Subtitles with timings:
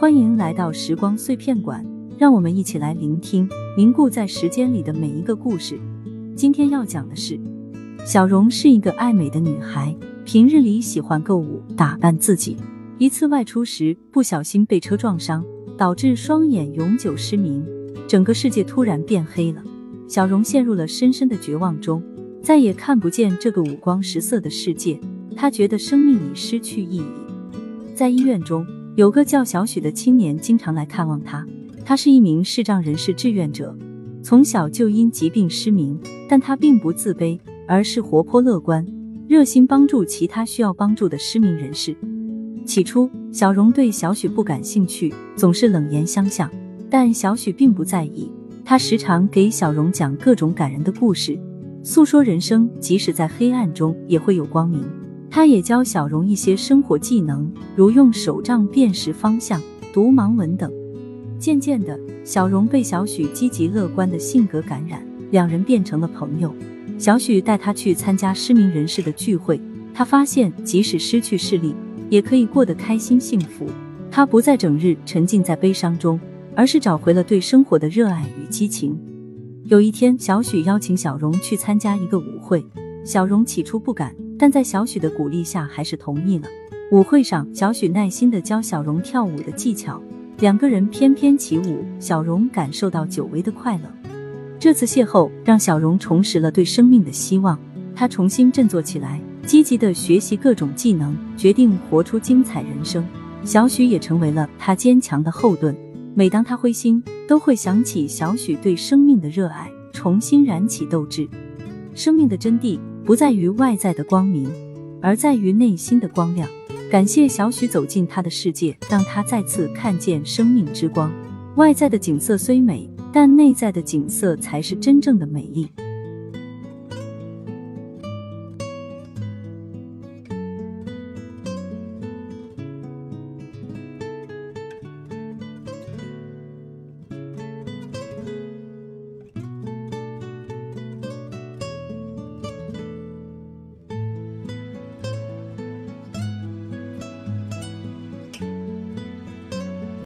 [0.00, 1.84] 欢迎来到时光碎片馆，
[2.16, 5.78] 让我们一起来聆听凝固在时间里的每一个故事。
[6.34, 7.38] 今天要讲的是，
[8.02, 9.94] 小荣是一个爱美的女孩，
[10.24, 12.56] 平日里喜欢购物打扮自己。
[12.96, 15.44] 一次外出时不小心被车撞伤，
[15.76, 17.62] 导致双眼永久失明，
[18.08, 19.62] 整个世界突然变黑了。
[20.08, 22.02] 小荣陷入了深深的绝望中，
[22.42, 24.98] 再也看不见这个五光十色的世界。
[25.36, 27.04] 她觉得生命已失去意义。
[27.94, 28.66] 在医院中。
[28.96, 31.46] 有个叫小许的青年经常来看望他，
[31.84, 33.76] 他是一名视障人士志愿者，
[34.22, 38.84] 从小就因疾病失明，但他并不自卑，而是活泼乐观，
[39.28, 41.96] 热心帮助其他需要帮助的失明人士。
[42.66, 46.50] 起初，小荣对小许不感兴趣，总是冷言相向，
[46.90, 48.30] 但小许并不在意，
[48.64, 51.38] 他时常给小荣讲各种感人的故事，
[51.84, 54.82] 诉说人生即使在黑暗中也会有光明。
[55.30, 59.62] 他也教小荣一些生活技能，如用手杖辨识方向、
[59.92, 60.70] 读盲文等。
[61.38, 66.52] 渐渐的，小荣被小许积极乐观的性格感染，两人变成了朋友。
[66.98, 69.60] 小许带他去参加失明人士的聚会，
[69.94, 71.74] 他发现即使失去视力，
[72.10, 73.66] 也可以过得开心幸福。
[74.10, 76.18] 他不再整日沉浸在悲伤中，
[76.56, 78.98] 而是找回了对生活的热爱与激情。
[79.64, 82.66] 有一天，小许邀请小荣去参加一个舞会，
[83.04, 84.12] 小荣起初不敢。
[84.40, 86.48] 但在小许的鼓励下，还是同意了。
[86.90, 90.02] 舞会上，小许耐心的教小荣跳舞的技巧，
[90.38, 93.82] 两个人翩翩起舞，小荣感受到久违的快乐。
[94.58, 97.58] 这次邂逅让小荣重拾了对生命的希望，
[97.94, 103.06] 他重新振作起来，积极的学习各种技能，决定活出精彩人生。
[103.44, 105.76] 小许也成为了他坚强的后盾。
[106.14, 111.28] 每当他灰心，都会想起小许对生命的热爱，重新燃起斗志。
[111.94, 112.80] 生命的真谛。
[113.04, 114.50] 不在于外在的光明，
[115.00, 116.48] 而在于内心的光亮。
[116.90, 121.12] 感谢小许走进他的世界，让他再次看见生命之光。
[121.56, 125.68] 外在的景色虽美，但内在的景色才是真正的美丽。